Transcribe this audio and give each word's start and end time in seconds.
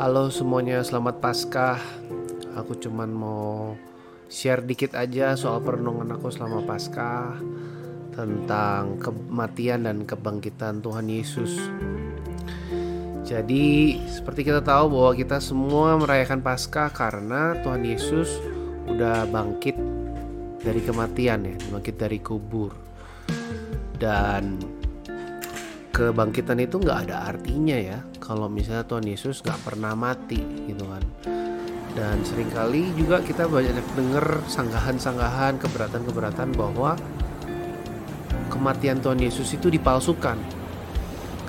Halo 0.00 0.32
semuanya, 0.32 0.80
selamat 0.80 1.20
Paskah. 1.20 1.76
Aku 2.56 2.72
cuman 2.72 3.12
mau 3.12 3.76
share 4.32 4.64
dikit 4.64 4.96
aja 4.96 5.36
soal 5.36 5.60
perenungan 5.60 6.08
aku 6.16 6.32
selama 6.32 6.64
Paskah 6.64 7.36
tentang 8.16 8.96
kematian 8.96 9.84
dan 9.84 10.08
kebangkitan 10.08 10.80
Tuhan 10.80 11.04
Yesus. 11.04 11.52
Jadi, 13.28 14.00
seperti 14.08 14.48
kita 14.48 14.64
tahu 14.64 14.88
bahwa 14.88 15.12
kita 15.12 15.36
semua 15.36 16.00
merayakan 16.00 16.40
Paskah 16.40 16.88
karena 16.96 17.60
Tuhan 17.60 17.84
Yesus 17.84 18.40
udah 18.88 19.28
bangkit 19.28 19.76
dari 20.64 20.80
kematian 20.80 21.44
ya, 21.44 21.56
bangkit 21.76 22.00
dari 22.00 22.24
kubur. 22.24 22.72
Dan 24.00 24.79
kebangkitan 26.08 26.56
itu 26.64 26.80
nggak 26.80 26.98
ada 27.08 27.28
artinya 27.28 27.76
ya. 27.76 27.98
Kalau 28.16 28.48
misalnya 28.48 28.88
Tuhan 28.88 29.04
Yesus 29.04 29.44
nggak 29.44 29.60
pernah 29.60 29.92
mati 29.92 30.40
gitu 30.64 30.88
kan. 30.88 31.04
Dan 31.92 32.24
sering 32.24 32.48
kali 32.48 32.88
juga 32.96 33.20
kita 33.20 33.44
banyak 33.44 33.76
dengar 33.92 34.40
sanggahan-sanggahan 34.48 35.60
keberatan-keberatan 35.60 36.56
bahwa 36.56 36.96
kematian 38.48 39.04
Tuhan 39.04 39.20
Yesus 39.20 39.52
itu 39.52 39.68
dipalsukan. 39.68 40.40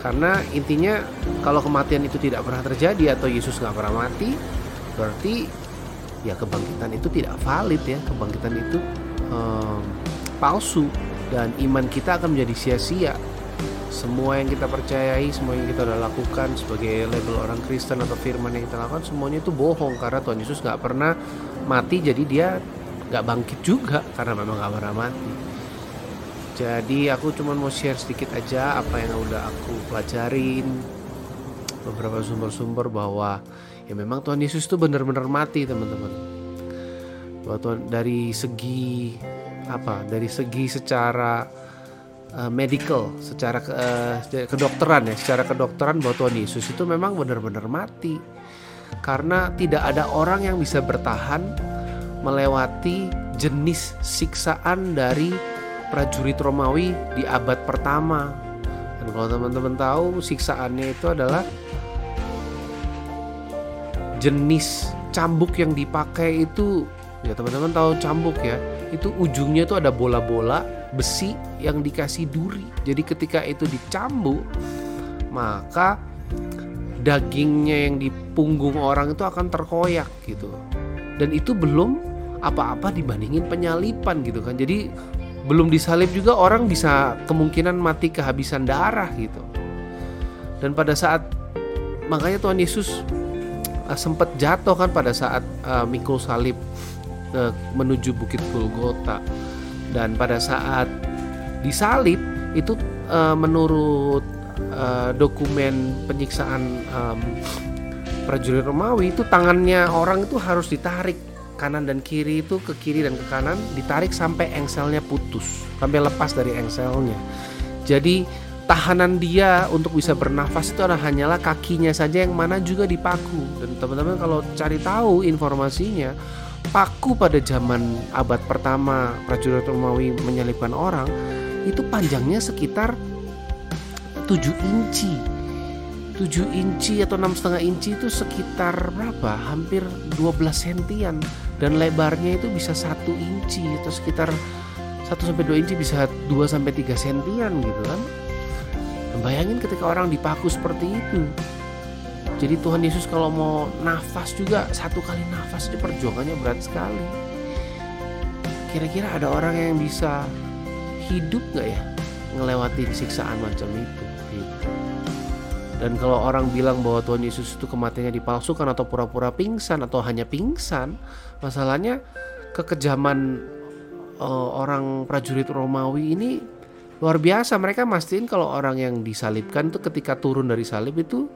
Karena 0.01 0.41
intinya 0.51 0.99
kalau 1.45 1.63
kematian 1.63 2.03
itu 2.03 2.17
tidak 2.19 2.43
pernah 2.43 2.59
terjadi 2.65 3.15
atau 3.15 3.31
Yesus 3.31 3.61
nggak 3.61 3.75
pernah 3.77 4.03
mati 4.03 4.33
berarti 4.99 5.45
ya 6.27 6.35
kebangkitan 6.35 6.91
itu 6.91 7.07
tidak 7.07 7.39
valid 7.45 7.83
ya. 7.87 7.99
Kebangkitan 8.03 8.53
itu 8.59 8.77
um, 9.31 9.79
palsu. 10.43 10.91
Dan 11.31 11.55
iman 11.63 11.87
kita 11.87 12.19
akan 12.19 12.35
menjadi 12.35 12.75
sia-sia 12.75 13.15
semua 13.91 14.39
yang 14.39 14.49
kita 14.49 14.65
percayai, 14.65 15.29
semua 15.29 15.53
yang 15.53 15.67
kita 15.69 15.83
udah 15.85 15.99
lakukan 15.99 16.53
sebagai 16.57 17.09
label 17.09 17.35
orang 17.41 17.59
Kristen 17.67 18.01
atau 18.01 18.17
firman 18.17 18.55
yang 18.55 18.65
kita 18.65 18.79
lakukan 18.79 19.03
semuanya 19.05 19.43
itu 19.43 19.51
bohong 19.53 19.99
karena 19.99 20.19
Tuhan 20.23 20.39
Yesus 20.41 20.63
nggak 20.63 20.79
pernah 20.79 21.13
mati 21.69 22.01
jadi 22.01 22.23
dia 22.25 22.47
nggak 23.11 23.23
bangkit 23.27 23.59
juga 23.59 23.99
karena 24.15 24.33
memang 24.39 24.55
nggak 24.57 24.73
pernah 24.79 24.93
mati. 24.95 25.31
Jadi 26.55 27.09
aku 27.09 27.33
cuma 27.33 27.57
mau 27.57 27.71
share 27.71 27.97
sedikit 27.97 28.31
aja 28.37 28.77
apa 28.77 29.01
yang 29.01 29.17
udah 29.17 29.49
aku 29.49 29.73
pelajarin 29.89 30.67
beberapa 31.81 32.21
sumber-sumber 32.21 32.87
bahwa 32.87 33.41
ya 33.89 33.93
memang 33.97 34.21
Tuhan 34.21 34.39
Yesus 34.39 34.69
itu 34.69 34.77
benar-benar 34.77 35.25
mati 35.25 35.65
teman-teman. 35.65 36.11
Bahwa 37.43 37.75
dari 37.89 38.31
segi 38.31 39.17
apa? 39.67 40.05
Dari 40.05 40.29
segi 40.29 40.69
secara 40.69 41.41
uh, 42.35 42.51
medical 42.51 43.11
secara 43.19 43.59
uh, 43.63 44.17
kedokteran 44.47 45.11
ya 45.11 45.15
secara 45.15 45.43
kedokteran 45.47 45.99
bahwa 45.99 46.15
Tuhan 46.17 46.35
Yesus 46.39 46.65
itu 46.71 46.83
memang 46.83 47.15
benar-benar 47.15 47.65
mati. 47.67 48.19
Karena 49.01 49.49
tidak 49.55 49.87
ada 49.87 50.11
orang 50.11 50.45
yang 50.45 50.57
bisa 50.59 50.83
bertahan 50.83 51.41
melewati 52.21 53.09
jenis 53.39 53.97
siksaan 54.03 54.93
dari 54.93 55.31
prajurit 55.89 56.37
Romawi 56.37 56.93
di 57.15 57.23
abad 57.25 57.65
pertama. 57.65 58.29
Dan 59.01 59.09
kalau 59.15 59.27
teman-teman 59.31 59.73
tahu 59.79 60.05
siksaannya 60.21 60.93
itu 60.93 61.05
adalah 61.09 61.41
jenis 64.21 64.93
cambuk 65.09 65.57
yang 65.57 65.73
dipakai 65.73 66.45
itu 66.45 66.85
ya 67.25 67.33
teman-teman 67.33 67.73
tahu 67.73 67.97
cambuk 67.97 68.37
ya 68.45 68.55
itu 68.91 69.09
ujungnya 69.15 69.63
itu 69.63 69.75
ada 69.79 69.89
bola-bola 69.89 70.63
besi 70.91 71.33
yang 71.63 71.79
dikasih 71.79 72.27
duri. 72.27 72.63
Jadi 72.83 73.01
ketika 73.07 73.39
itu 73.43 73.63
dicambuk, 73.63 74.43
maka 75.31 75.95
dagingnya 77.01 77.89
yang 77.89 77.95
di 77.97 78.11
punggung 78.35 78.77
orang 78.77 79.15
itu 79.15 79.23
akan 79.23 79.47
terkoyak 79.47 80.07
gitu. 80.27 80.51
Dan 81.17 81.31
itu 81.31 81.55
belum 81.55 81.97
apa-apa 82.43 82.91
dibandingin 82.91 83.47
penyalipan 83.47 84.21
gitu 84.27 84.43
kan. 84.43 84.59
Jadi 84.59 84.91
belum 85.47 85.73
disalib 85.73 86.11
juga 86.13 86.37
orang 86.37 86.69
bisa 86.69 87.17
kemungkinan 87.25 87.73
mati 87.79 88.13
kehabisan 88.13 88.67
darah 88.67 89.09
gitu. 89.17 89.41
Dan 90.61 90.77
pada 90.77 90.93
saat 90.93 91.25
makanya 92.05 92.37
Tuhan 92.37 92.61
Yesus 92.61 93.01
uh, 93.89 93.97
sempat 93.97 94.29
jatuh 94.37 94.77
kan 94.77 94.93
pada 94.93 95.15
saat 95.15 95.41
uh, 95.65 95.87
mikul 95.87 96.21
salib 96.21 96.53
uh, 97.33 97.51
menuju 97.75 98.15
Bukit 98.15 98.41
Golgota. 98.51 99.19
Dan 99.91 100.15
pada 100.15 100.39
saat 100.39 100.87
disalib 101.61 102.19
itu 102.55 102.75
uh, 103.11 103.35
menurut 103.35 104.23
uh, 104.71 105.11
dokumen 105.15 106.07
penyiksaan 106.07 106.63
um, 106.95 107.19
prajurit 108.25 108.63
Romawi 108.63 109.11
itu 109.11 109.27
tangannya 109.27 109.87
orang 109.89 110.23
itu 110.25 110.39
harus 110.39 110.71
ditarik. 110.71 111.17
Kanan 111.59 111.85
dan 111.85 112.01
kiri 112.01 112.41
itu 112.41 112.57
ke 112.57 112.73
kiri 112.73 113.05
dan 113.05 113.13
ke 113.13 113.21
kanan 113.29 113.53
ditarik 113.77 114.09
sampai 114.09 114.49
engselnya 114.57 114.97
putus 114.97 115.61
sampai 115.77 116.01
lepas 116.01 116.33
dari 116.33 116.57
engselnya. 116.57 117.13
Jadi 117.85 118.25
tahanan 118.65 119.21
dia 119.21 119.69
untuk 119.69 119.93
bisa 119.93 120.17
bernafas 120.17 120.73
itu 120.73 120.81
adalah 120.81 121.05
hanyalah 121.05 121.37
kakinya 121.37 121.93
saja 121.93 122.25
yang 122.25 122.33
mana 122.33 122.57
juga 122.57 122.89
dipaku. 122.89 123.61
Dan 123.61 123.77
teman-teman 123.77 124.17
kalau 124.17 124.39
cari 124.57 124.81
tahu 124.81 125.21
informasinya 125.21 126.17
paku 126.69 127.17
pada 127.17 127.41
zaman 127.41 127.97
abad 128.13 128.37
pertama 128.45 129.17
prajurit 129.25 129.65
Romawi 129.65 130.13
menyalibkan 130.21 130.71
orang 130.71 131.09
itu 131.65 131.81
panjangnya 131.89 132.37
sekitar 132.37 132.93
7 134.29 134.37
inci. 134.63 135.13
7 136.15 136.53
inci 136.53 137.01
atau 137.01 137.17
enam 137.17 137.33
setengah 137.33 137.61
inci 137.65 137.97
itu 137.97 138.07
sekitar 138.07 138.93
berapa? 138.93 139.35
Hampir 139.49 139.81
12 140.15 140.53
sentian. 140.53 141.17
Dan 141.57 141.81
lebarnya 141.81 142.37
itu 142.41 142.47
bisa 142.53 142.71
satu 142.73 143.11
inci 143.11 143.65
atau 143.81 143.91
sekitar 143.91 144.29
1 145.09 145.11
sampai 145.11 145.43
2 145.43 145.61
inci 145.65 145.73
bisa 145.75 146.07
2 146.29 146.31
sampai 146.47 146.71
3 146.71 146.95
sentian 146.95 147.51
gitu 147.59 147.81
kan. 147.83 147.99
Bayangin 149.21 149.61
ketika 149.61 149.85
orang 149.85 150.09
dipaku 150.09 150.49
seperti 150.49 150.87
itu 150.87 151.27
jadi 152.41 152.57
Tuhan 152.57 152.81
Yesus 152.81 153.05
kalau 153.05 153.29
mau 153.29 153.69
nafas 153.85 154.33
juga 154.33 154.65
satu 154.73 154.97
kali 155.05 155.21
nafas 155.29 155.69
itu 155.69 155.77
perjuangannya 155.77 156.33
berat 156.41 156.57
sekali. 156.65 156.97
Kira-kira 158.73 159.13
ada 159.13 159.29
orang 159.29 159.53
yang 159.53 159.77
bisa 159.77 160.25
hidup 161.05 161.45
nggak 161.53 161.69
ya 161.69 161.81
ngelewatin 162.33 162.89
siksaan 162.97 163.37
macam 163.45 163.69
itu? 163.77 164.05
Dan 165.77 165.97
kalau 166.01 166.17
orang 166.17 166.49
bilang 166.49 166.81
bahwa 166.81 167.05
Tuhan 167.05 167.21
Yesus 167.25 167.57
itu 167.57 167.69
kematiannya 167.69 168.13
dipalsukan 168.17 168.69
atau 168.69 168.89
pura-pura 168.89 169.29
pingsan 169.33 169.85
atau 169.85 170.01
hanya 170.01 170.25
pingsan, 170.25 170.97
masalahnya 171.45 172.01
kekejaman 172.57 173.41
uh, 174.17 174.49
orang 174.57 175.05
prajurit 175.05 175.49
Romawi 175.49 176.17
ini 176.17 176.41
luar 177.01 177.17
biasa. 177.17 177.57
Mereka 177.57 177.85
mastiin 177.85 178.25
kalau 178.25 178.49
orang 178.49 178.77
yang 178.77 179.01
disalibkan 179.01 179.73
itu 179.73 179.77
ketika 179.81 180.17
turun 180.17 180.49
dari 180.49 180.61
salib 180.61 180.97
itu 181.01 181.29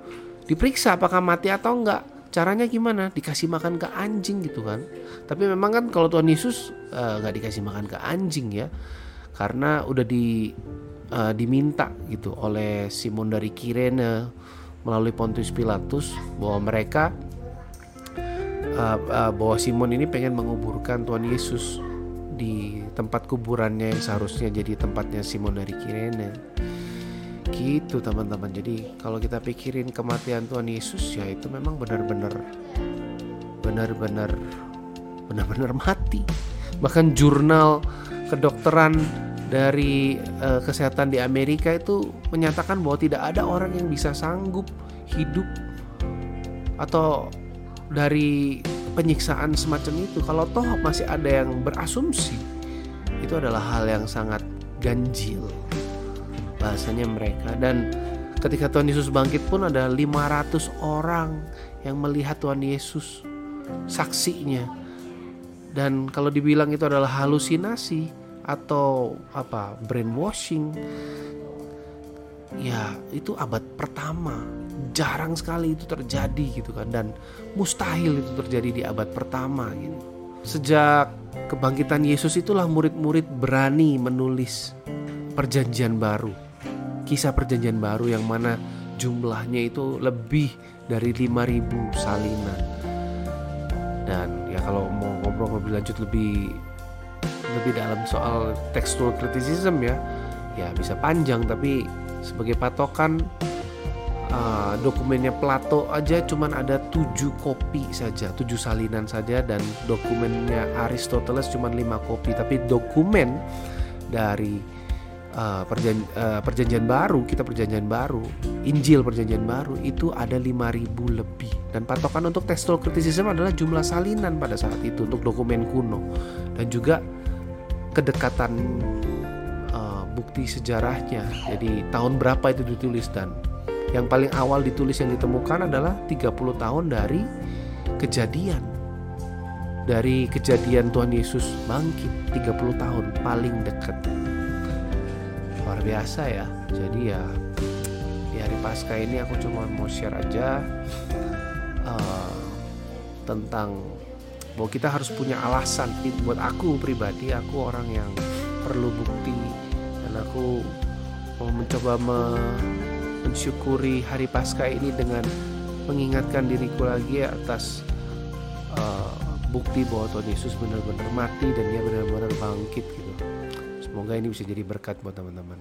diperiksa 0.46 0.98
apakah 0.98 1.22
mati 1.22 1.50
atau 1.50 1.78
enggak 1.78 2.06
caranya 2.30 2.66
gimana? 2.68 3.14
Dikasih 3.14 3.48
makan 3.48 3.80
ke 3.80 3.88
anjing 3.92 4.44
gitu 4.46 4.66
kan. 4.66 4.84
Tapi 5.26 5.48
memang 5.50 5.72
kan 5.72 5.86
kalau 5.90 6.12
Tuhan 6.12 6.28
Yesus 6.28 6.74
uh, 6.94 7.22
nggak 7.22 7.34
dikasih 7.42 7.62
makan 7.64 7.86
ke 7.90 7.98
anjing 8.00 8.52
ya 8.52 8.68
karena 9.36 9.84
udah 9.84 10.06
di 10.08 10.56
uh, 11.12 11.34
diminta 11.36 11.92
gitu 12.08 12.32
oleh 12.34 12.88
Simon 12.88 13.30
dari 13.30 13.52
Kirene 13.52 14.32
melalui 14.88 15.12
Pontius 15.12 15.52
Pilatus 15.52 16.16
bahwa 16.40 16.72
mereka 16.72 17.12
uh, 18.80 18.98
uh, 18.98 19.32
bahwa 19.36 19.56
Simon 19.60 19.92
ini 19.92 20.08
pengen 20.08 20.38
menguburkan 20.38 21.04
Tuhan 21.04 21.28
Yesus 21.28 21.84
di 22.36 22.84
tempat 22.96 23.28
kuburannya 23.28 23.96
yang 23.96 24.02
seharusnya 24.04 24.52
jadi 24.52 24.80
tempatnya 24.80 25.24
Simon 25.24 25.60
dari 25.60 25.74
Kirene 25.76 26.30
Gitu 27.54 28.02
teman-teman. 28.02 28.50
Jadi 28.50 28.98
kalau 28.98 29.22
kita 29.22 29.38
pikirin 29.38 29.94
kematian 29.94 30.50
Tuhan 30.50 30.66
Yesus 30.66 31.14
ya 31.14 31.26
itu 31.30 31.46
memang 31.50 31.78
benar-benar 31.78 32.34
benar-benar 33.62 34.32
benar-benar 35.30 35.72
mati. 35.74 36.22
Bahkan 36.82 37.14
jurnal 37.14 37.82
kedokteran 38.30 38.98
dari 39.50 40.18
uh, 40.42 40.58
kesehatan 40.62 41.14
di 41.14 41.22
Amerika 41.22 41.70
itu 41.78 42.10
menyatakan 42.34 42.82
bahwa 42.82 42.98
tidak 42.98 43.22
ada 43.22 43.46
orang 43.46 43.72
yang 43.78 43.88
bisa 43.88 44.12
sanggup 44.12 44.66
hidup 45.06 45.46
atau 46.82 47.30
dari 47.94 48.60
penyiksaan 48.98 49.54
semacam 49.54 49.94
itu. 50.02 50.20
Kalau 50.26 50.50
toh 50.50 50.66
masih 50.82 51.06
ada 51.06 51.46
yang 51.46 51.62
berasumsi 51.62 52.36
itu 53.22 53.34
adalah 53.38 53.62
hal 53.62 53.86
yang 53.86 54.06
sangat 54.06 54.42
ganjil 54.82 55.46
bahasanya 56.66 57.06
mereka. 57.06 57.54
Dan 57.62 57.94
ketika 58.42 58.74
Tuhan 58.74 58.90
Yesus 58.90 59.14
bangkit 59.14 59.46
pun 59.46 59.70
ada 59.70 59.86
500 59.86 60.74
orang 60.82 61.46
yang 61.86 62.02
melihat 62.02 62.42
Tuhan 62.42 62.66
Yesus 62.66 63.22
saksinya. 63.86 64.66
Dan 65.70 66.10
kalau 66.10 66.34
dibilang 66.34 66.74
itu 66.74 66.90
adalah 66.90 67.22
halusinasi 67.22 68.10
atau 68.46 69.18
apa 69.34 69.74
brainwashing 69.86 70.74
ya 72.58 72.98
itu 73.14 73.38
abad 73.38 73.62
pertama. 73.78 74.42
Jarang 74.96 75.36
sekali 75.36 75.76
itu 75.76 75.84
terjadi 75.84 76.64
gitu 76.64 76.72
kan 76.72 76.88
dan 76.88 77.12
mustahil 77.60 78.24
itu 78.24 78.32
terjadi 78.40 78.70
di 78.72 78.82
abad 78.88 79.12
pertama 79.12 79.70
gitu. 79.76 80.00
Sejak 80.46 81.12
kebangkitan 81.52 82.06
Yesus 82.06 82.40
itulah 82.40 82.70
murid-murid 82.70 83.28
berani 83.28 84.00
menulis 84.00 84.72
perjanjian 85.36 86.00
baru 86.00 86.45
kisah 87.06 87.32
perjanjian 87.32 87.78
baru 87.78 88.18
yang 88.18 88.26
mana 88.26 88.58
jumlahnya 88.98 89.70
itu 89.70 90.02
lebih 90.02 90.50
dari 90.90 91.14
5000 91.14 91.94
salinan. 91.94 92.60
Dan 94.06 94.50
ya 94.50 94.60
kalau 94.62 94.90
mau 94.90 95.14
ngobrol 95.22 95.62
lebih 95.62 95.72
lanjut 95.82 95.98
lebih 96.02 96.54
lebih 97.56 97.72
dalam 97.78 98.04
soal 98.04 98.52
textual 98.76 99.16
criticism 99.16 99.80
ya 99.80 99.96
ya 100.60 100.68
bisa 100.76 100.96
panjang 101.00 101.44
tapi 101.48 101.88
sebagai 102.20 102.60
patokan 102.60 103.24
uh, 104.32 104.74
dokumennya 104.82 105.32
Plato 105.36 105.88
aja 105.92 106.24
cuman 106.24 106.56
ada 106.56 106.80
tujuh 106.92 107.32
kopi 107.40 107.88
saja 107.92 108.32
tujuh 108.36 108.58
salinan 108.60 109.08
saja 109.08 109.44
dan 109.44 109.62
dokumennya 109.86 110.68
Aristoteles 110.88 111.52
cuman 111.52 111.76
lima 111.76 111.98
kopi. 112.04 112.34
Tapi 112.36 112.66
dokumen 112.66 113.38
dari 114.10 114.75
uh, 115.36 115.64
perjan 115.68 116.02
uh, 116.16 116.40
perjanjian 116.42 116.88
baru 116.88 117.28
kita 117.28 117.46
perjanjian 117.46 117.86
baru 117.86 118.24
Injil 118.66 119.06
perjanjian 119.06 119.46
baru 119.46 119.78
itu 119.86 120.10
ada 120.16 120.40
5000 120.40 121.20
lebih 121.20 121.52
dan 121.70 121.86
patokan 121.86 122.32
untuk 122.32 122.48
textual 122.48 122.82
criticism 122.82 123.30
adalah 123.30 123.52
jumlah 123.52 123.84
salinan 123.84 124.40
pada 124.42 124.58
saat 124.58 124.80
itu 124.82 125.06
untuk 125.06 125.22
dokumen 125.22 125.68
kuno 125.70 126.02
dan 126.56 126.66
juga 126.72 127.04
kedekatan 127.96 128.52
bukti 130.16 130.48
sejarahnya. 130.48 131.28
Jadi 131.52 131.92
tahun 131.92 132.16
berapa 132.16 132.56
itu 132.56 132.64
ditulis 132.64 133.12
dan 133.12 133.36
yang 133.92 134.08
paling 134.08 134.32
awal 134.40 134.64
ditulis 134.64 134.98
yang 135.04 135.12
ditemukan 135.12 135.68
adalah 135.68 135.94
30 136.08 136.32
tahun 136.56 136.84
dari 136.88 137.22
kejadian. 138.00 138.64
Dari 139.86 140.26
kejadian 140.26 140.90
Tuhan 140.90 141.14
Yesus 141.14 141.46
bangkit 141.70 142.34
30 142.34 142.82
tahun 142.82 143.06
paling 143.22 143.56
dekat. 143.62 144.15
Luar 145.66 145.82
biasa 145.82 146.22
ya. 146.30 146.46
Jadi 146.70 147.02
ya 147.10 147.24
di 148.32 148.38
hari 148.38 148.58
Paskah 148.62 149.00
ini 149.02 149.20
aku 149.20 149.36
cuma 149.42 149.66
mau 149.66 149.90
share 149.90 150.14
aja 150.14 150.62
uh, 151.84 152.36
tentang 153.26 153.82
bahwa 154.56 154.70
kita 154.72 154.88
harus 154.88 155.12
punya 155.12 155.36
alasan 155.44 155.92
buat 156.24 156.40
aku 156.40 156.80
pribadi 156.80 157.36
aku 157.36 157.68
orang 157.68 157.88
yang 157.92 158.12
perlu 158.64 158.88
bukti 158.92 159.36
aku 160.16 160.64
mau 161.40 161.52
mencoba 161.52 162.00
me 162.00 162.20
mensyukuri 163.28 164.06
hari 164.06 164.30
Paskah 164.30 164.70
ini 164.70 164.94
dengan 164.94 165.26
mengingatkan 165.90 166.46
diriku 166.46 166.86
lagi 166.86 167.26
atas 167.26 167.82
uh, 168.78 169.12
bukti 169.50 169.82
bahwa 169.90 170.06
Tuhan 170.14 170.30
Yesus 170.30 170.54
benar-benar 170.62 171.10
mati 171.12 171.50
dan 171.52 171.66
dia 171.74 171.82
benar-benar 171.82 172.32
bangkit 172.38 172.86
gitu. 172.86 173.12
Semoga 173.96 174.20
ini 174.20 174.28
bisa 174.28 174.44
jadi 174.44 174.60
berkat 174.60 175.00
buat 175.00 175.16
teman-teman. 175.16 175.56